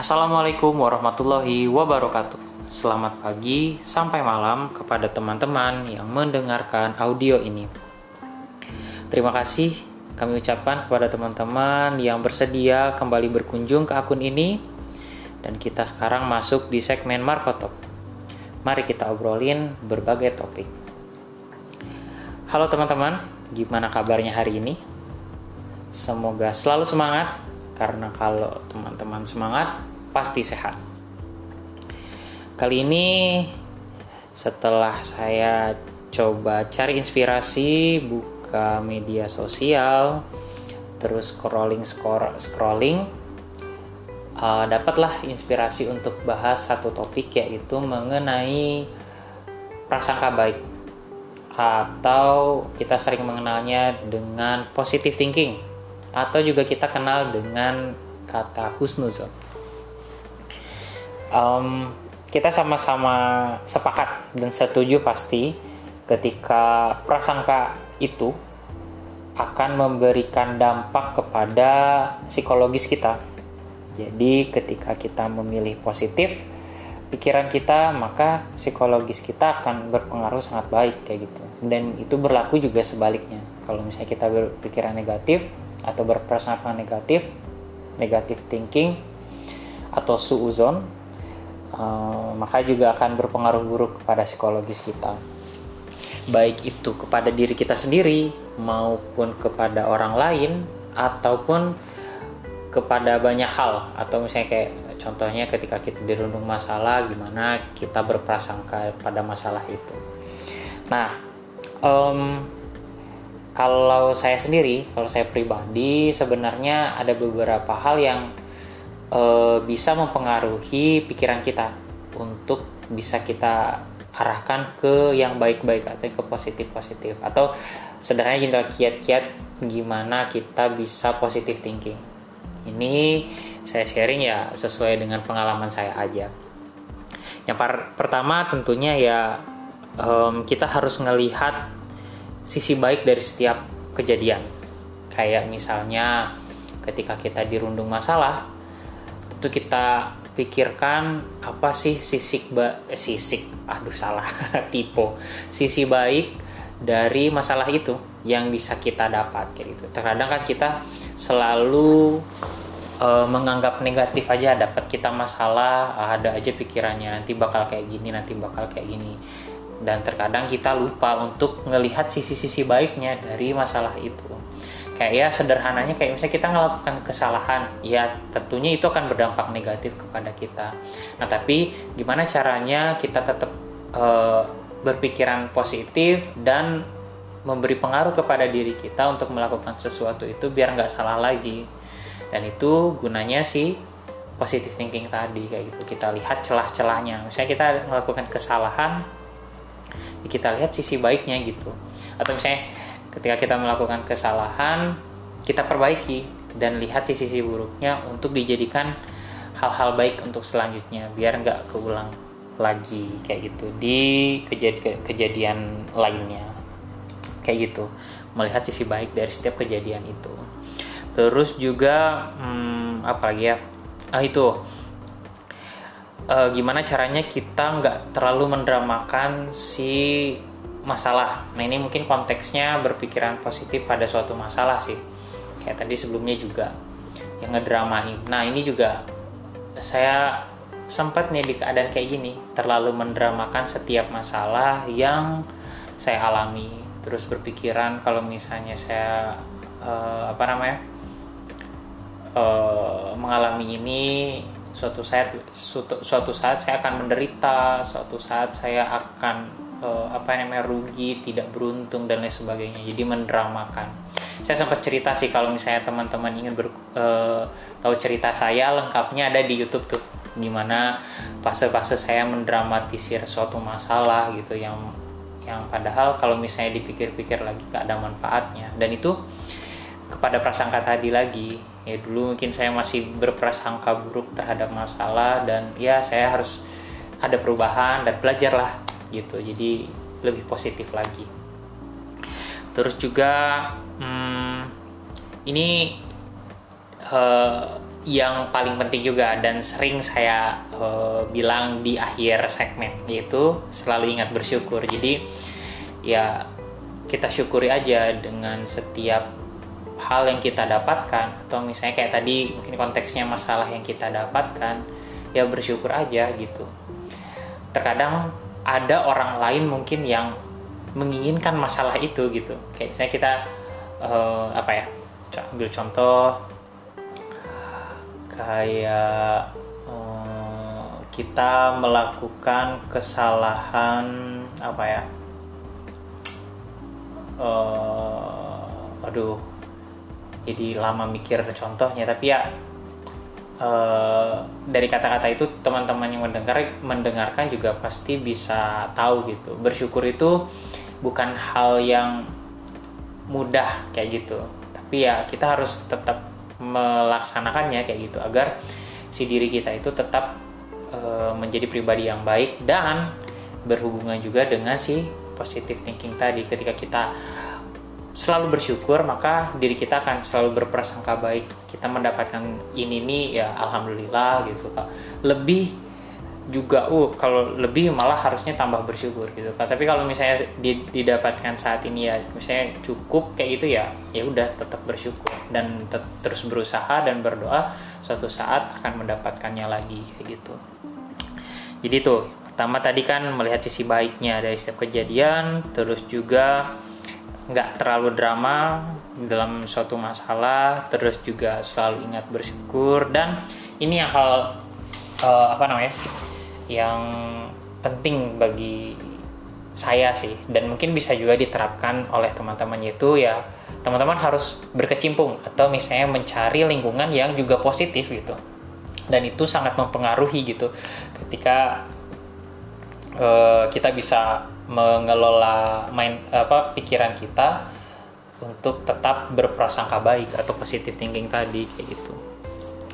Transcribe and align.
Assalamualaikum 0.00 0.80
warahmatullahi 0.80 1.68
wabarakatuh. 1.68 2.72
Selamat 2.72 3.20
pagi 3.20 3.76
sampai 3.84 4.24
malam 4.24 4.72
kepada 4.72 5.12
teman-teman 5.12 5.84
yang 5.92 6.08
mendengarkan 6.08 6.96
audio 6.96 7.36
ini. 7.36 7.68
Terima 9.12 9.28
kasih 9.28 9.76
kami 10.16 10.40
ucapkan 10.40 10.88
kepada 10.88 11.12
teman-teman 11.12 12.00
yang 12.00 12.24
bersedia 12.24 12.96
kembali 12.96 13.28
berkunjung 13.28 13.84
ke 13.84 13.92
akun 13.92 14.24
ini 14.24 14.56
dan 15.44 15.60
kita 15.60 15.84
sekarang 15.84 16.24
masuk 16.24 16.72
di 16.72 16.80
segmen 16.80 17.20
Markotop. 17.20 17.76
Mari 18.64 18.88
kita 18.88 19.04
obrolin 19.12 19.76
berbagai 19.84 20.32
topik. 20.32 20.68
Halo 22.48 22.72
teman-teman, 22.72 23.20
gimana 23.52 23.92
kabarnya 23.92 24.32
hari 24.32 24.64
ini? 24.64 24.80
Semoga 25.92 26.56
selalu 26.56 26.88
semangat 26.88 27.50
karena 27.76 28.12
kalau 28.12 28.60
teman-teman 28.68 29.24
semangat 29.24 29.80
pasti 30.10 30.42
sehat. 30.42 30.74
Kali 32.58 32.84
ini 32.84 33.08
setelah 34.36 35.00
saya 35.00 35.74
coba 36.12 36.68
cari 36.68 36.98
inspirasi, 37.00 38.02
buka 38.02 38.82
media 38.84 39.30
sosial, 39.30 40.26
terus 41.00 41.32
scrolling 41.32 41.86
scrolling, 42.36 43.08
uh, 44.36 44.64
dapatlah 44.68 45.24
inspirasi 45.24 45.88
untuk 45.88 46.20
bahas 46.28 46.68
satu 46.68 46.92
topik 46.92 47.32
yaitu 47.36 47.80
mengenai 47.80 48.84
prasangka 49.88 50.30
baik 50.30 50.58
atau 51.50 52.64
kita 52.78 52.96
sering 52.96 53.26
mengenalnya 53.26 53.92
dengan 54.06 54.70
positive 54.72 55.12
thinking 55.18 55.60
atau 56.14 56.40
juga 56.40 56.64
kita 56.64 56.88
kenal 56.88 57.30
dengan 57.34 57.92
kata 58.30 58.78
husnuzon. 58.78 59.49
Um, 61.30 61.94
kita 62.30 62.50
sama-sama 62.50 63.14
sepakat 63.66 64.34
dan 64.38 64.50
setuju 64.54 65.02
pasti 65.02 65.54
ketika 66.06 66.94
prasangka 67.06 67.74
itu 68.02 68.34
akan 69.38 69.70
memberikan 69.78 70.58
dampak 70.58 71.22
kepada 71.22 71.70
psikologis 72.26 72.86
kita. 72.90 73.18
Jadi 73.94 74.50
ketika 74.50 74.94
kita 74.94 75.26
memilih 75.30 75.78
positif 75.82 76.38
pikiran 77.10 77.50
kita, 77.50 77.90
maka 77.90 78.46
psikologis 78.54 79.22
kita 79.22 79.62
akan 79.62 79.90
berpengaruh 79.90 80.42
sangat 80.42 80.70
baik 80.70 80.96
kayak 81.06 81.26
gitu. 81.26 81.42
Dan 81.62 81.98
itu 81.98 82.14
berlaku 82.14 82.62
juga 82.62 82.82
sebaliknya. 82.86 83.42
Kalau 83.66 83.82
misalnya 83.82 84.10
kita 84.10 84.26
berpikiran 84.30 84.94
negatif, 84.94 85.46
atau 85.84 86.02
berprasangka 86.04 86.76
negatif, 86.76 87.24
negatif 87.96 88.36
thinking 88.52 88.96
atau 89.90 90.20
suuzon, 90.20 90.84
uh, 91.74 92.34
maka 92.34 92.62
juga 92.62 92.94
akan 92.94 93.18
berpengaruh 93.18 93.62
buruk 93.64 93.92
kepada 94.02 94.26
psikologis 94.26 94.82
kita. 94.82 95.14
Baik 96.30 96.62
itu 96.62 96.94
kepada 96.94 97.32
diri 97.34 97.56
kita 97.56 97.74
sendiri 97.74 98.30
maupun 98.60 99.34
kepada 99.40 99.88
orang 99.88 100.14
lain 100.14 100.52
ataupun 100.94 101.74
kepada 102.70 103.18
banyak 103.18 103.50
hal 103.50 103.90
atau 103.98 104.22
misalnya 104.22 104.46
kayak 104.46 104.70
contohnya 105.00 105.44
ketika 105.50 105.82
kita 105.82 106.06
dirundung 106.06 106.46
masalah 106.46 107.02
gimana 107.02 107.72
kita 107.74 108.04
berprasangka 108.04 108.94
pada 109.02 109.26
masalah 109.26 109.64
itu. 109.66 109.96
Nah, 110.86 111.18
um, 111.82 112.46
kalau 113.56 114.14
saya 114.14 114.38
sendiri, 114.38 114.86
kalau 114.94 115.10
saya 115.10 115.26
pribadi 115.26 116.14
sebenarnya 116.14 116.94
ada 116.94 117.10
beberapa 117.18 117.74
hal 117.74 117.98
yang 117.98 118.20
e, 119.10 119.22
bisa 119.66 119.92
mempengaruhi 119.98 121.04
pikiran 121.04 121.42
kita 121.42 121.74
untuk 122.16 122.64
bisa 122.90 123.22
kita 123.22 123.82
arahkan 124.10 124.74
ke 124.78 125.14
yang 125.14 125.38
baik-baik 125.38 125.86
atau 125.86 126.10
ke 126.10 126.22
positif-positif 126.26 127.14
atau 127.22 127.54
sederhananya 128.02 128.42
kita 128.46 128.60
kiat-kiat 128.74 129.24
gimana 129.64 130.26
kita 130.26 130.72
bisa 130.72 131.14
positif 131.20 131.60
thinking. 131.60 131.96
Ini 132.66 133.24
saya 133.64 133.86
sharing 133.88 134.20
ya 134.20 134.38
sesuai 134.52 135.00
dengan 135.00 135.24
pengalaman 135.24 135.72
saya 135.72 135.96
aja. 135.96 136.28
Yang 137.48 137.56
pertama 137.96 138.44
tentunya 138.52 138.92
ya 138.98 139.20
um, 139.96 140.44
kita 140.44 140.68
harus 140.68 141.00
ngelihat 141.00 141.72
sisi 142.44 142.76
baik 142.76 143.06
dari 143.06 143.22
setiap 143.22 143.64
kejadian. 143.96 144.42
Kayak 145.12 145.48
misalnya 145.48 146.36
ketika 146.84 147.16
kita 147.16 147.44
dirundung 147.48 147.88
masalah, 147.88 148.48
tentu 149.40 149.56
kita 149.56 150.12
pikirkan 150.36 151.24
apa 151.40 151.72
sih 151.72 151.96
sisik 151.96 152.52
ba 152.52 152.84
eh, 152.92 153.00
sisik? 153.00 153.48
Aduh 153.64 153.88
salah. 153.88 154.28
Tipe 154.72 155.16
sisi 155.48 155.88
baik 155.88 156.36
dari 156.76 157.32
masalah 157.32 157.64
itu 157.72 157.96
yang 158.28 158.52
bisa 158.52 158.76
kita 158.76 159.08
dapat 159.08 159.56
kayak 159.56 159.72
gitu. 159.72 159.84
Terkadang 159.96 160.28
kan 160.28 160.44
kita 160.44 160.84
selalu 161.16 162.20
uh, 163.00 163.24
menganggap 163.24 163.80
negatif 163.80 164.28
aja 164.28 164.52
dapat 164.60 164.92
kita 164.92 165.08
masalah 165.08 165.96
ada 165.96 166.36
aja 166.36 166.52
pikirannya 166.52 167.24
nanti 167.24 167.32
bakal 167.32 167.64
kayak 167.64 167.88
gini 167.88 168.12
nanti 168.12 168.36
bakal 168.36 168.68
kayak 168.68 168.92
gini. 168.92 169.16
Dan 169.80 170.04
terkadang 170.04 170.44
kita 170.44 170.76
lupa 170.76 171.16
untuk 171.16 171.64
melihat 171.64 172.12
sisi-sisi 172.12 172.68
baiknya 172.68 173.16
dari 173.24 173.56
masalah 173.56 173.96
itu 173.96 174.28
kayak 175.00 175.16
ya 175.16 175.26
sederhananya 175.32 175.96
kayak 175.96 176.20
misalnya 176.20 176.34
kita 176.36 176.48
melakukan 176.52 177.00
kesalahan 177.00 177.72
ya 177.80 178.20
tentunya 178.36 178.76
itu 178.76 178.84
akan 178.84 179.08
berdampak 179.08 179.48
negatif 179.48 179.96
kepada 179.96 180.28
kita. 180.36 180.76
Nah 181.16 181.24
tapi 181.24 181.72
gimana 181.96 182.28
caranya 182.28 183.00
kita 183.00 183.24
tetap 183.24 183.48
uh, 183.96 184.44
berpikiran 184.84 185.56
positif 185.56 186.28
dan 186.36 186.84
memberi 187.48 187.80
pengaruh 187.80 188.12
kepada 188.12 188.44
diri 188.44 188.76
kita 188.76 189.08
untuk 189.08 189.32
melakukan 189.32 189.80
sesuatu 189.80 190.28
itu 190.28 190.52
biar 190.52 190.76
nggak 190.76 190.92
salah 190.92 191.16
lagi? 191.16 191.64
Dan 192.28 192.44
itu 192.44 192.92
gunanya 193.00 193.40
sih 193.40 193.72
positive 194.36 194.76
thinking 194.76 195.08
tadi 195.08 195.48
kayak 195.48 195.72
gitu. 195.72 195.96
Kita 195.96 196.12
lihat 196.12 196.44
celah-celahnya. 196.44 197.24
Misalnya 197.24 197.48
kita 197.48 197.66
melakukan 197.88 198.28
kesalahan 198.28 199.00
ya 200.20 200.28
kita 200.28 200.60
lihat 200.60 200.76
sisi 200.76 201.00
baiknya 201.00 201.40
gitu. 201.40 201.72
Atau 202.20 202.36
misalnya 202.36 202.68
ketika 203.10 203.36
kita 203.36 203.54
melakukan 203.58 204.06
kesalahan 204.06 204.94
kita 205.44 205.66
perbaiki 205.66 206.24
dan 206.56 206.78
lihat 206.82 207.06
sisi-sisi 207.06 207.42
buruknya 207.42 208.02
untuk 208.06 208.34
dijadikan 208.34 208.94
hal-hal 209.58 209.94
baik 209.94 210.22
untuk 210.24 210.46
selanjutnya 210.46 211.12
biar 211.14 211.42
nggak 211.42 211.68
keulang 211.70 212.08
lagi 212.60 213.08
kayak 213.24 213.52
gitu 213.52 213.66
di 213.80 214.00
kejadian 214.46 214.96
kejadian 215.04 215.58
lainnya. 215.96 216.44
Kayak 217.40 217.72
gitu 217.72 217.84
melihat 218.36 218.62
sisi 218.62 218.84
baik 218.86 219.16
dari 219.16 219.32
setiap 219.32 219.58
kejadian 219.58 220.04
itu. 220.06 220.34
Terus 221.16 221.56
juga 221.56 222.30
hmm, 222.36 223.02
apa 223.02 223.32
lagi 223.32 223.44
ya? 223.50 223.56
Ah 224.12 224.22
itu. 224.22 224.60
Uh, 226.30 226.46
gimana 226.54 226.86
caranya 226.86 227.26
kita 227.26 227.82
nggak 227.82 228.14
terlalu 228.14 228.54
mendramakan 228.54 229.50
si 229.50 230.38
masalah. 230.90 231.46
Nah 231.54 231.62
ini 231.62 231.78
mungkin 231.78 232.10
konteksnya 232.10 232.82
berpikiran 232.82 233.38
positif 233.38 233.86
pada 233.86 234.02
suatu 234.10 234.34
masalah 234.34 234.82
sih. 234.82 234.98
Kayak 235.62 235.86
tadi 235.86 235.94
sebelumnya 235.94 236.34
juga 236.34 236.66
yang 237.38 237.54
ngedramain. 237.54 238.18
Nah 238.26 238.42
ini 238.42 238.66
juga 238.66 239.06
saya 239.78 240.42
sempat 240.90 241.30
nih 241.30 241.46
di 241.46 241.54
keadaan 241.54 241.94
kayak 241.94 242.08
gini 242.10 242.34
terlalu 242.58 242.90
mendramakan 242.90 243.70
setiap 243.70 244.10
masalah 244.10 244.90
yang 244.90 245.46
saya 245.94 246.26
alami. 246.26 246.74
Terus 247.06 247.24
berpikiran 247.30 248.02
kalau 248.02 248.20
misalnya 248.20 248.74
saya 248.74 249.38
uh, 249.80 250.34
apa 250.34 250.44
namanya 250.50 250.78
uh, 252.34 253.14
mengalami 253.14 253.78
ini 253.78 254.04
suatu 254.70 255.02
saat 255.02 255.34
suatu, 255.50 256.02
suatu 256.02 256.30
saat 256.30 256.62
saya 256.62 256.78
akan 256.78 257.04
menderita 257.06 257.82
suatu 257.82 258.16
saat 258.16 258.54
saya 258.54 258.86
akan 258.86 259.59
uh, 259.80 260.06
apa 260.12 260.36
namanya 260.36 260.64
rugi 260.64 261.24
tidak 261.24 261.50
beruntung 261.52 262.06
dan 262.06 262.22
lain 262.22 262.32
sebagainya. 262.32 262.80
Jadi 262.84 263.02
mendramakan. 263.04 263.88
Saya 264.40 264.56
sempat 264.56 264.80
cerita 264.80 265.12
sih 265.12 265.28
kalau 265.28 265.52
misalnya 265.52 265.84
teman-teman 265.84 266.32
ingin 266.32 266.54
ber, 266.56 266.72
uh, 266.96 267.44
tahu 267.84 267.94
cerita 268.00 268.32
saya 268.32 268.72
lengkapnya 268.72 269.28
ada 269.32 269.40
di 269.44 269.60
YouTube 269.60 269.84
tuh. 269.88 270.02
Gimana 270.38 270.96
fase-fase 271.42 271.98
saya 271.98 272.22
mendramatisir 272.22 273.26
suatu 273.26 273.58
masalah 273.58 274.30
gitu 274.38 274.54
yang 274.54 274.78
yang 275.42 275.66
padahal 275.66 276.14
kalau 276.14 276.38
misalnya 276.38 276.78
dipikir-pikir 276.78 277.42
lagi 277.42 277.64
gak 277.72 277.88
ada 277.88 277.98
manfaatnya. 277.98 278.70
Dan 278.78 278.94
itu 278.94 279.12
kepada 280.08 280.38
prasangka 280.40 280.84
tadi 280.84 281.10
lagi. 281.10 281.58
Ya 281.88 281.96
dulu 281.96 282.36
mungkin 282.36 282.52
saya 282.52 282.68
masih 282.68 283.08
berprasangka 283.16 284.04
buruk 284.04 284.36
terhadap 284.36 284.68
masalah 284.68 285.42
dan 285.48 285.72
ya 285.80 286.04
saya 286.04 286.28
harus 286.36 286.60
ada 287.20 287.40
perubahan 287.40 288.04
dan 288.04 288.20
belajarlah 288.20 288.89
gitu 289.12 289.38
jadi 289.38 289.86
lebih 290.24 290.46
positif 290.46 290.90
lagi 290.94 291.26
terus 292.74 292.94
juga 292.96 293.66
hmm, 293.98 294.58
ini 295.46 295.98
uh, 297.10 297.80
yang 298.08 298.48
paling 298.48 298.80
penting 298.80 299.12
juga 299.12 299.36
dan 299.44 299.60
sering 299.60 300.00
saya 300.00 300.64
uh, 300.72 301.28
bilang 301.28 301.84
di 301.84 302.00
akhir 302.00 302.48
segmen 302.48 303.04
yaitu 303.04 303.60
selalu 303.68 304.16
ingat 304.16 304.32
bersyukur. 304.32 304.80
Jadi 304.88 305.20
ya 306.00 306.48
kita 307.04 307.28
syukuri 307.28 307.68
aja 307.68 308.16
dengan 308.16 308.64
setiap 308.64 309.36
hal 310.00 310.32
yang 310.32 310.40
kita 310.40 310.64
dapatkan 310.64 311.44
atau 311.44 311.60
misalnya 311.60 311.92
kayak 311.92 312.12
tadi 312.16 312.56
mungkin 312.56 312.80
konteksnya 312.80 313.28
masalah 313.28 313.68
yang 313.68 313.84
kita 313.84 314.08
dapatkan 314.08 314.80
ya 315.36 315.44
bersyukur 315.44 315.92
aja 315.92 316.32
gitu. 316.32 316.64
Terkadang 317.76 318.32
ada 318.64 319.06
orang 319.06 319.40
lain 319.40 319.64
mungkin 319.68 320.04
yang 320.04 320.36
menginginkan 320.92 321.54
masalah 321.56 321.96
itu 321.98 322.28
gitu. 322.34 322.54
Kayak 322.76 322.96
misalnya 322.96 323.12
kita 323.12 323.32
uh, 324.02 324.50
apa 324.54 324.70
ya? 324.74 324.84
Ambil 325.54 325.70
contoh 325.70 326.50
kayak 328.40 329.52
um, 329.84 330.96
kita 331.12 331.76
melakukan 331.76 332.80
kesalahan 332.88 334.06
apa 334.64 334.84
ya 334.88 335.02
uh, 337.36 339.04
aduh 339.04 339.36
jadi 340.48 340.80
lama 340.80 341.04
mikir 341.04 341.44
contohnya 341.52 342.08
tapi 342.08 342.32
ya 342.32 342.48
uh, 343.60 344.42
dari 344.66 344.88
kata-kata 344.88 345.28
itu 345.30 345.44
teman-teman 345.60 346.08
yang 346.08 346.24
mendengar 346.24 346.56
mendengarkan 346.80 347.52
juga 347.52 347.76
pasti 347.76 348.16
bisa 348.16 348.88
tahu 348.96 349.28
gitu. 349.30 349.54
Bersyukur 349.60 350.02
itu 350.08 350.48
bukan 351.04 351.36
hal 351.36 351.78
yang 351.84 352.24
mudah 353.28 353.86
kayak 353.92 354.24
gitu. 354.24 354.40
Tapi 354.72 355.06
ya 355.06 355.22
kita 355.28 355.54
harus 355.54 355.86
tetap 355.86 356.26
melaksanakannya 356.60 357.86
kayak 357.88 358.10
gitu 358.10 358.18
agar 358.20 358.60
si 359.08 359.24
diri 359.24 359.48
kita 359.48 359.72
itu 359.72 359.88
tetap 359.96 360.36
e, 360.92 360.98
menjadi 361.40 361.64
pribadi 361.64 362.04
yang 362.04 362.20
baik 362.20 362.60
dan 362.68 363.16
berhubungan 363.64 364.20
juga 364.20 364.44
dengan 364.44 364.76
si 364.76 365.08
positive 365.38 365.80
thinking 365.80 366.20
tadi. 366.20 366.44
Ketika 366.44 366.76
kita 366.76 367.02
selalu 368.10 368.58
bersyukur 368.58 369.00
maka 369.06 369.54
diri 369.56 369.78
kita 369.78 370.02
akan 370.02 370.22
selalu 370.22 370.62
berprasangka 370.62 371.18
baik. 371.18 371.46
Kita 371.70 371.86
mendapatkan 371.86 372.42
ini 372.74 373.02
nih 373.06 373.24
ya 373.42 373.54
alhamdulillah 373.54 374.46
gitu 374.50 374.70
kak. 374.74 374.86
Lebih 375.22 375.90
juga 376.50 376.90
uh 376.90 377.14
kalau 377.14 377.54
lebih 377.54 377.94
malah 377.94 378.18
harusnya 378.18 378.58
tambah 378.58 378.82
bersyukur 378.82 379.30
gitu 379.38 379.54
kan 379.54 379.70
tapi 379.70 379.86
kalau 379.86 380.02
misalnya 380.02 380.42
didapatkan 380.90 381.54
saat 381.54 381.86
ini 381.86 382.10
ya 382.10 382.18
misalnya 382.34 382.74
cukup 382.82 383.38
kayak 383.38 383.60
gitu 383.60 383.66
ya 383.78 383.86
ya 384.10 384.26
udah 384.26 384.58
tetap 384.58 384.82
bersyukur 384.82 385.30
dan 385.54 385.86
terus 386.20 386.42
berusaha 386.50 387.06
dan 387.06 387.22
berdoa 387.22 387.70
suatu 388.02 388.26
saat 388.26 388.74
akan 388.82 389.06
mendapatkannya 389.06 389.66
lagi 389.70 390.02
kayak 390.18 390.40
gitu. 390.40 390.54
Jadi 391.80 391.96
tuh 392.02 392.26
pertama 392.50 392.82
tadi 392.82 393.06
kan 393.06 393.24
melihat 393.30 393.62
sisi 393.62 393.86
baiknya 393.86 394.42
dari 394.42 394.58
setiap 394.58 394.84
kejadian 394.84 395.70
terus 395.72 396.04
juga 396.10 396.76
nggak 397.48 397.80
terlalu 397.80 398.12
drama 398.12 398.84
dalam 399.16 399.64
suatu 399.64 399.96
masalah 399.96 400.90
terus 400.92 401.18
juga 401.24 401.64
selalu 401.64 402.10
ingat 402.10 402.26
bersyukur. 402.28 403.08
Dan 403.08 403.40
ini 403.80 404.02
yang 404.02 404.10
hal 404.12 404.60
uh, 405.24 405.48
apa 405.56 405.64
namanya 405.64 405.92
yang 406.68 407.00
penting 407.80 408.36
bagi 408.36 408.94
saya 409.72 410.12
sih. 410.12 410.36
Dan 410.44 410.68
mungkin 410.68 410.92
bisa 410.92 411.16
juga 411.16 411.38
diterapkan 411.38 412.10
oleh 412.12 412.34
teman-teman 412.36 412.78
yaitu 412.84 413.16
ya 413.16 413.40
teman-teman 413.80 414.18
harus 414.18 414.60
berkecimpung 414.76 415.40
atau 415.40 415.72
misalnya 415.72 416.10
mencari 416.10 416.68
lingkungan 416.68 417.08
yang 417.08 417.32
juga 417.32 417.56
positif 417.62 418.12
gitu. 418.12 418.36
Dan 419.08 419.24
itu 419.26 419.48
sangat 419.48 419.74
mempengaruhi 419.74 420.44
gitu. 420.44 420.70
Ketika 421.16 421.88
uh, 423.16 423.66
kita 423.72 423.90
bisa 423.90 424.49
mengelola 424.70 425.90
main 425.90 426.22
apa 426.30 426.70
pikiran 426.78 427.18
kita 427.18 427.66
untuk 428.38 428.86
tetap 428.86 429.34
berprasangka 429.34 429.98
baik 429.98 430.30
atau 430.38 430.54
positive 430.54 430.94
thinking 430.94 431.26
tadi 431.26 431.66
kayak 431.74 431.90
gitu. 431.90 432.14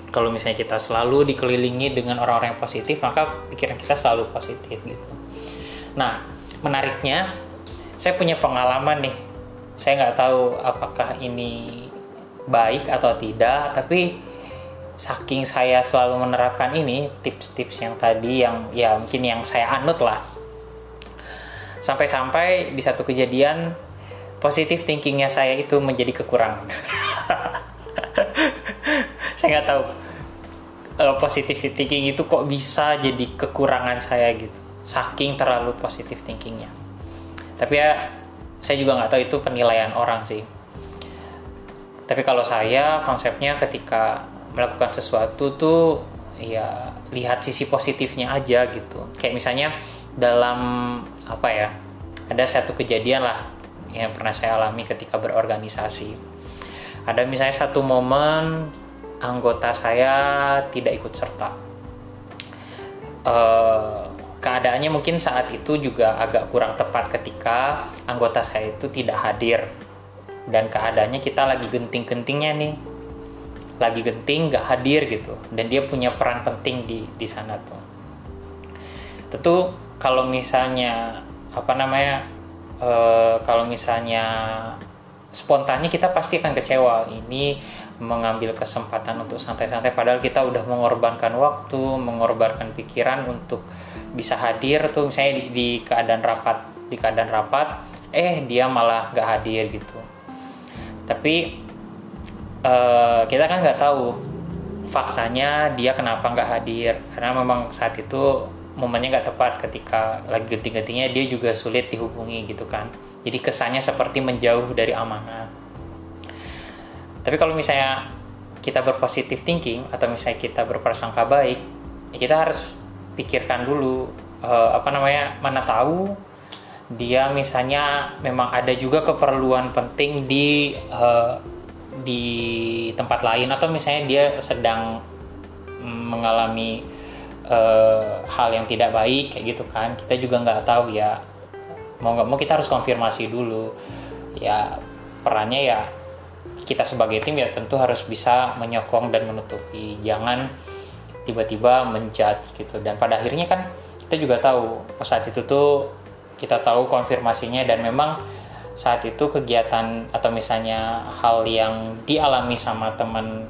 Kalau 0.08 0.32
misalnya 0.32 0.56
kita 0.56 0.80
selalu 0.80 1.28
dikelilingi 1.28 1.92
dengan 1.92 2.16
orang-orang 2.24 2.56
yang 2.56 2.60
positif 2.60 2.96
maka 3.04 3.28
pikiran 3.52 3.76
kita 3.76 3.92
selalu 3.92 4.24
positif 4.32 4.80
gitu. 4.80 5.08
Nah 6.00 6.24
menariknya 6.64 7.36
saya 8.00 8.16
punya 8.16 8.40
pengalaman 8.40 9.04
nih. 9.04 9.16
Saya 9.76 10.00
nggak 10.00 10.16
tahu 10.16 10.56
apakah 10.56 11.20
ini 11.20 11.84
baik 12.48 12.88
atau 12.88 13.12
tidak 13.20 13.76
tapi 13.76 14.16
saking 14.96 15.44
saya 15.44 15.84
selalu 15.84 16.24
menerapkan 16.24 16.72
ini 16.72 17.12
tips-tips 17.20 17.84
yang 17.84 18.00
tadi 18.00 18.40
yang 18.40 18.72
ya 18.72 18.96
mungkin 18.96 19.20
yang 19.20 19.40
saya 19.44 19.76
anut 19.76 20.00
lah 20.00 20.24
sampai-sampai 21.86 22.74
di 22.74 22.82
satu 22.82 23.06
kejadian 23.06 23.70
positif 24.42 24.82
thinkingnya 24.82 25.30
saya 25.30 25.54
itu 25.54 25.78
menjadi 25.78 26.10
kekurangan. 26.22 26.66
Saya 29.36 29.60
nggak 29.60 29.68
tahu 29.68 29.82
positive 31.20 31.60
thinking 31.76 32.08
itu 32.08 32.24
kok 32.24 32.48
bisa 32.48 32.96
jadi 32.96 33.26
kekurangan 33.36 34.00
saya 34.00 34.32
gitu. 34.32 34.56
Saking 34.88 35.36
terlalu 35.36 35.76
positif 35.76 36.24
thinkingnya. 36.24 36.72
Tapi 37.60 37.74
ya 37.76 38.16
saya 38.64 38.80
juga 38.80 38.96
nggak 38.96 39.10
tahu 39.12 39.20
itu 39.20 39.36
penilaian 39.44 39.92
orang 39.92 40.24
sih. 40.24 40.40
Tapi 42.08 42.22
kalau 42.24 42.40
saya 42.48 43.04
konsepnya 43.04 43.60
ketika 43.60 44.24
melakukan 44.56 44.96
sesuatu 44.96 45.52
tuh 45.60 46.00
ya 46.40 46.96
lihat 47.12 47.44
sisi 47.44 47.68
positifnya 47.68 48.32
aja 48.32 48.64
gitu. 48.72 49.04
Kayak 49.20 49.36
misalnya 49.36 49.68
dalam 50.16 50.58
apa 51.28 51.48
ya 51.52 51.68
ada 52.26 52.44
satu 52.48 52.72
kejadian 52.72 53.22
lah 53.22 53.46
yang 53.92 54.12
pernah 54.12 54.32
saya 54.34 54.58
alami 54.58 54.82
ketika 54.84 55.16
berorganisasi. 55.16 56.16
Ada 57.06 57.22
misalnya 57.22 57.54
satu 57.54 57.80
momen 57.86 58.66
anggota 59.22 59.70
saya 59.72 60.14
tidak 60.74 60.98
ikut 61.00 61.12
serta. 61.14 61.48
Uh, 63.26 64.06
keadaannya 64.42 64.90
mungkin 64.90 65.16
saat 65.18 65.50
itu 65.54 65.78
juga 65.78 66.18
agak 66.18 66.50
kurang 66.50 66.74
tepat 66.74 67.10
ketika 67.14 67.88
anggota 68.10 68.42
saya 68.42 68.74
itu 68.74 68.90
tidak 68.90 69.22
hadir. 69.22 69.70
Dan 70.46 70.70
keadaannya 70.70 71.18
kita 71.22 71.46
lagi 71.46 71.66
genting-gentingnya 71.70 72.52
nih. 72.58 72.74
Lagi 73.78 74.00
genting 74.02 74.50
nggak 74.50 74.64
hadir 74.66 75.06
gitu. 75.06 75.38
Dan 75.50 75.70
dia 75.70 75.86
punya 75.86 76.10
peran 76.14 76.42
penting 76.42 76.86
di 76.86 77.06
di 77.06 77.26
sana 77.26 77.54
tuh. 77.62 77.80
Tentu 79.30 79.85
kalau 79.96 80.28
misalnya 80.28 81.24
apa 81.56 81.72
namanya 81.72 82.28
uh, 82.80 83.40
kalau 83.40 83.64
misalnya 83.64 84.24
spontannya 85.36 85.92
kita 85.92 86.16
pasti 86.16 86.40
akan 86.40 86.56
kecewa. 86.56 87.08
Ini 87.12 87.60
mengambil 88.00 88.52
kesempatan 88.52 89.24
untuk 89.24 89.40
santai-santai 89.40 89.92
padahal 89.96 90.20
kita 90.20 90.44
udah 90.44 90.64
mengorbankan 90.68 91.32
waktu 91.36 91.80
mengorbankan 91.96 92.76
pikiran 92.76 93.24
untuk 93.24 93.64
bisa 94.12 94.36
hadir 94.36 94.92
tuh 94.92 95.08
misalnya 95.08 95.40
di, 95.40 95.44
di 95.52 95.68
keadaan 95.80 96.20
rapat 96.20 96.58
di 96.92 96.96
keadaan 97.00 97.32
rapat 97.32 97.68
eh 98.12 98.44
dia 98.44 98.68
malah 98.68 99.12
gak 99.12 99.40
hadir 99.40 99.68
gitu. 99.72 99.96
Tapi 101.08 101.56
uh, 102.64 103.22
kita 103.28 103.44
kan 103.48 103.64
nggak 103.64 103.80
tahu 103.80 104.16
faktanya 104.88 105.72
dia 105.76 105.92
kenapa 105.92 106.32
nggak 106.32 106.48
hadir. 106.48 106.94
Karena 107.16 107.32
memang 107.36 107.72
saat 107.72 107.96
itu 107.96 108.44
momennya 108.76 109.18
nggak 109.18 109.26
tepat 109.32 109.52
ketika 109.64 110.20
lagi 110.28 110.52
genting-gentingnya 110.52 111.10
dia 111.10 111.24
juga 111.26 111.56
sulit 111.56 111.88
dihubungi 111.88 112.44
gitu 112.44 112.68
kan. 112.68 112.92
Jadi 113.24 113.38
kesannya 113.42 113.82
seperti 113.82 114.22
menjauh 114.22 114.70
dari 114.76 114.92
amanah. 114.92 115.48
Tapi 117.24 117.36
kalau 117.40 117.56
misalnya 117.58 118.14
kita 118.66 118.82
berpositif 118.82 119.46
thinking 119.46 119.86
atau 119.94 120.10
misalnya 120.10 120.42
kita 120.42 120.66
berprasangka 120.66 121.22
baik 121.22 121.58
ya 122.10 122.18
kita 122.18 122.34
harus 122.34 122.74
pikirkan 123.14 123.62
dulu 123.62 124.10
uh, 124.42 124.74
apa 124.74 124.90
namanya 124.90 125.38
mana 125.38 125.62
tahu 125.62 126.18
dia 126.90 127.30
misalnya 127.30 128.14
memang 128.26 128.50
ada 128.50 128.74
juga 128.74 129.06
keperluan 129.06 129.70
penting 129.70 130.26
di 130.26 130.74
uh, 130.90 131.38
di 132.02 132.22
tempat 132.98 133.22
lain 133.22 133.50
atau 133.54 133.70
misalnya 133.70 134.02
dia 134.06 134.24
sedang 134.42 134.98
mengalami 135.86 136.82
uh, 137.48 138.22
hal 138.26 138.48
yang 138.52 138.66
tidak 138.66 138.92
baik 138.92 139.34
kayak 139.34 139.56
gitu 139.56 139.64
kan. 139.70 139.94
Kita 139.94 140.14
juga 140.18 140.42
nggak 140.42 140.66
tahu 140.66 140.94
ya. 140.94 141.22
Mau 142.02 142.12
nggak 142.12 142.26
mau 142.28 142.38
kita 142.38 142.58
harus 142.58 142.68
konfirmasi 142.68 143.30
dulu. 143.30 143.72
Ya 144.36 144.76
perannya 145.24 145.60
ya 145.64 145.80
kita 146.66 146.82
sebagai 146.82 147.22
tim 147.22 147.38
ya 147.38 147.48
tentu 147.54 147.78
harus 147.78 148.02
bisa 148.04 148.54
menyokong 148.58 149.14
dan 149.14 149.24
menutupi. 149.26 149.98
Jangan 150.02 150.50
tiba-tiba 151.26 151.86
menjudge 151.88 152.58
gitu. 152.58 152.78
Dan 152.82 152.98
pada 152.98 153.18
akhirnya 153.18 153.46
kan 153.48 153.70
kita 154.06 154.22
juga 154.22 154.38
tahu 154.38 154.86
saat 155.02 155.26
itu 155.26 155.42
tuh 155.42 155.90
kita 156.36 156.60
tahu 156.60 156.86
konfirmasinya 156.86 157.64
dan 157.64 157.80
memang 157.80 158.20
saat 158.76 159.00
itu 159.08 159.32
kegiatan 159.32 160.04
atau 160.12 160.28
misalnya 160.28 161.08
hal 161.16 161.48
yang 161.48 161.96
dialami 162.04 162.54
sama 162.60 162.92
teman 162.94 163.48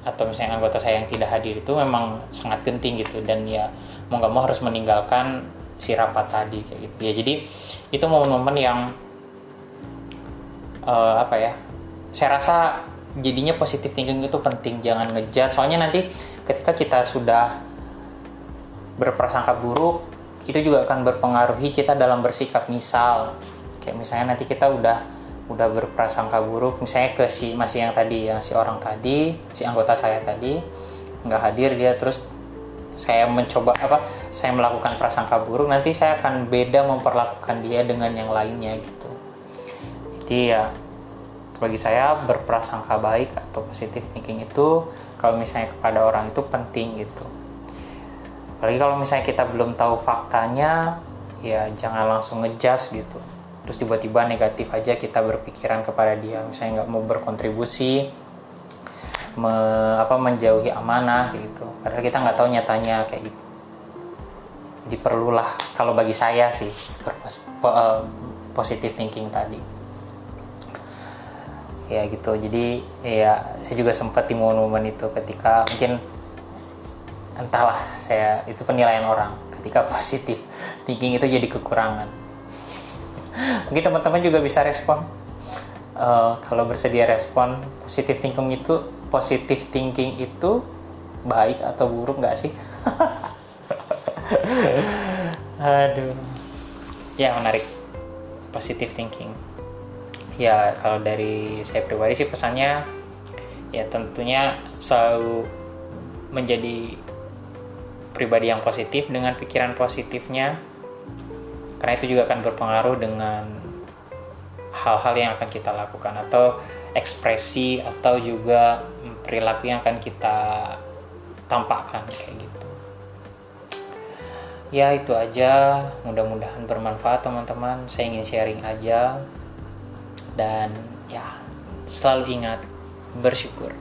atau 0.00 0.24
misalnya 0.24 0.56
anggota 0.56 0.80
saya 0.80 1.02
yang 1.02 1.08
tidak 1.08 1.28
hadir 1.28 1.60
itu 1.60 1.72
memang 1.76 2.24
sangat 2.32 2.64
genting 2.64 3.00
gitu. 3.00 3.20
Dan 3.24 3.44
ya 3.44 3.68
mau 4.08 4.20
nggak 4.20 4.32
mau 4.32 4.42
harus 4.44 4.60
meninggalkan 4.64 5.44
si 5.80 5.96
rapat 5.96 6.28
tadi 6.28 6.60
kayak 6.64 6.80
gitu. 6.88 6.96
Ya 7.00 7.12
jadi 7.16 7.32
itu 7.90 8.04
momen-momen 8.04 8.56
yang 8.56 8.78
uh, 10.84 11.20
apa 11.20 11.34
ya 11.36 11.52
saya 12.10 12.36
rasa 12.36 12.84
jadinya 13.18 13.56
positif 13.56 13.92
thinking 13.92 14.24
itu 14.24 14.38
penting. 14.40 14.80
Jangan 14.84 15.16
ngejat 15.16 15.50
soalnya 15.52 15.88
nanti 15.88 16.08
ketika 16.44 16.72
kita 16.76 17.02
sudah 17.02 17.60
berprasangka 19.00 19.56
buruk 19.56 20.04
itu 20.44 20.56
juga 20.60 20.84
akan 20.88 21.04
berpengaruhi 21.04 21.72
kita 21.72 21.96
dalam 21.96 22.20
bersikap. 22.24 22.68
Misal 22.68 23.36
kayak 23.80 23.96
misalnya 23.96 24.36
nanti 24.36 24.44
kita 24.44 24.68
udah 24.68 25.19
udah 25.50 25.66
berprasangka 25.66 26.38
buruk 26.46 26.78
misalnya 26.78 27.18
ke 27.18 27.26
si 27.26 27.58
masih 27.58 27.90
yang 27.90 27.92
tadi 27.92 28.30
yang 28.30 28.38
si 28.38 28.54
orang 28.54 28.78
tadi 28.78 29.34
si 29.50 29.66
anggota 29.66 29.98
saya 29.98 30.22
tadi 30.22 30.62
nggak 31.26 31.40
hadir 31.42 31.74
dia 31.74 31.98
terus 31.98 32.22
saya 32.94 33.26
mencoba 33.26 33.74
apa 33.74 34.02
saya 34.30 34.54
melakukan 34.54 34.94
prasangka 34.94 35.42
buruk 35.42 35.66
nanti 35.66 35.90
saya 35.90 36.22
akan 36.22 36.46
beda 36.46 36.86
memperlakukan 36.86 37.62
dia 37.62 37.86
dengan 37.86 38.10
yang 38.10 38.30
lainnya 38.34 38.78
gitu. 38.78 39.10
Jadi 40.22 40.38
ya 40.54 40.74
bagi 41.60 41.78
saya 41.78 42.18
berprasangka 42.24 42.98
baik 42.98 43.30
atau 43.36 43.62
positif 43.68 44.06
thinking 44.10 44.42
itu 44.42 44.86
kalau 45.20 45.38
misalnya 45.38 45.70
kepada 45.70 46.02
orang 46.02 46.34
itu 46.34 46.42
penting 46.42 46.98
gitu. 46.98 47.24
Apalagi 48.58 48.78
kalau 48.78 48.96
misalnya 48.98 49.24
kita 49.24 49.44
belum 49.48 49.78
tahu 49.78 50.02
faktanya 50.02 50.98
ya 51.40 51.70
jangan 51.78 52.18
langsung 52.18 52.44
ngejudge 52.44 53.00
gitu 53.00 53.20
terus 53.64 53.76
tiba-tiba 53.76 54.24
negatif 54.24 54.72
aja 54.72 54.96
kita 54.96 55.20
berpikiran 55.20 55.84
kepada 55.84 56.16
dia. 56.16 56.40
Misalnya 56.48 56.82
nggak 56.82 56.88
mau 56.88 57.02
berkontribusi 57.04 58.08
me, 59.36 59.52
apa 60.00 60.16
menjauhi 60.16 60.72
amanah 60.72 61.36
gitu. 61.36 61.66
Padahal 61.84 62.02
kita 62.02 62.16
nggak 62.18 62.36
tahu 62.36 62.48
nyatanya 62.50 62.96
kayak 63.06 63.30
gitu. 63.30 63.42
Jadi 64.88 64.96
perlulah 64.98 65.48
kalau 65.76 65.94
bagi 65.94 66.16
saya 66.16 66.50
sih 66.50 66.72
uh, 67.62 68.02
positive 68.56 68.96
thinking 68.96 69.28
tadi. 69.30 69.60
Ya 71.90 72.06
gitu. 72.08 72.34
Jadi 72.34 72.80
ya 73.04 73.60
saya 73.60 73.76
juga 73.76 73.92
sempat 73.92 74.26
di 74.26 74.34
momen-momen 74.34 74.90
itu 74.90 75.06
ketika 75.14 75.68
mungkin 75.68 76.00
entahlah 77.38 77.78
saya 78.00 78.42
itu 78.48 78.64
penilaian 78.64 79.04
orang. 79.04 79.36
Ketika 79.60 79.84
positif 79.92 80.40
thinking 80.88 81.20
itu 81.20 81.28
jadi 81.28 81.46
kekurangan 81.46 82.29
mungkin 83.68 83.82
teman-teman 83.82 84.22
juga 84.22 84.42
bisa 84.42 84.64
respon. 84.64 85.04
Uh, 86.00 86.40
kalau 86.46 86.64
bersedia 86.64 87.04
respon 87.04 87.60
positif 87.84 88.24
thinking 88.24 88.56
itu 88.56 88.80
positif 89.12 89.68
thinking 89.68 90.16
itu 90.16 90.64
baik 91.28 91.60
atau 91.60 91.90
buruk 91.90 92.22
nggak 92.22 92.38
sih? 92.38 92.54
Aduh. 95.60 96.16
Ya 97.20 97.36
menarik. 97.36 97.60
Positif 98.48 98.96
thinking. 98.96 99.28
Ya 100.40 100.72
kalau 100.80 101.04
dari 101.04 101.60
saya 101.60 101.84
pribadi 101.84 102.16
sih 102.16 102.24
pesannya 102.24 102.80
ya 103.70 103.86
tentunya 103.86 104.58
selalu 104.82 105.46
menjadi 106.34 106.98
pribadi 108.16 108.50
yang 108.50 108.64
positif 108.64 109.06
dengan 109.06 109.38
pikiran 109.38 109.78
positifnya 109.78 110.58
karena 111.80 111.96
itu 111.96 112.12
juga 112.12 112.28
akan 112.28 112.38
berpengaruh 112.44 112.96
dengan 113.00 113.44
hal-hal 114.70 115.14
yang 115.16 115.30
akan 115.34 115.48
kita 115.48 115.72
lakukan 115.72 116.14
atau 116.28 116.60
ekspresi 116.92 117.80
atau 117.80 118.20
juga 118.20 118.84
perilaku 119.24 119.72
yang 119.72 119.82
akan 119.82 119.96
kita 119.98 120.38
tampakkan 121.48 122.06
kayak 122.06 122.36
gitu. 122.38 122.68
Ya 124.70 124.94
itu 124.94 125.10
aja. 125.10 125.82
Mudah-mudahan 126.06 126.62
bermanfaat 126.70 127.26
teman-teman. 127.26 127.90
Saya 127.90 128.06
ingin 128.14 128.22
sharing 128.22 128.62
aja. 128.62 129.18
Dan 130.38 130.70
ya 131.10 131.42
selalu 131.90 132.38
ingat 132.38 132.62
bersyukur 133.18 133.74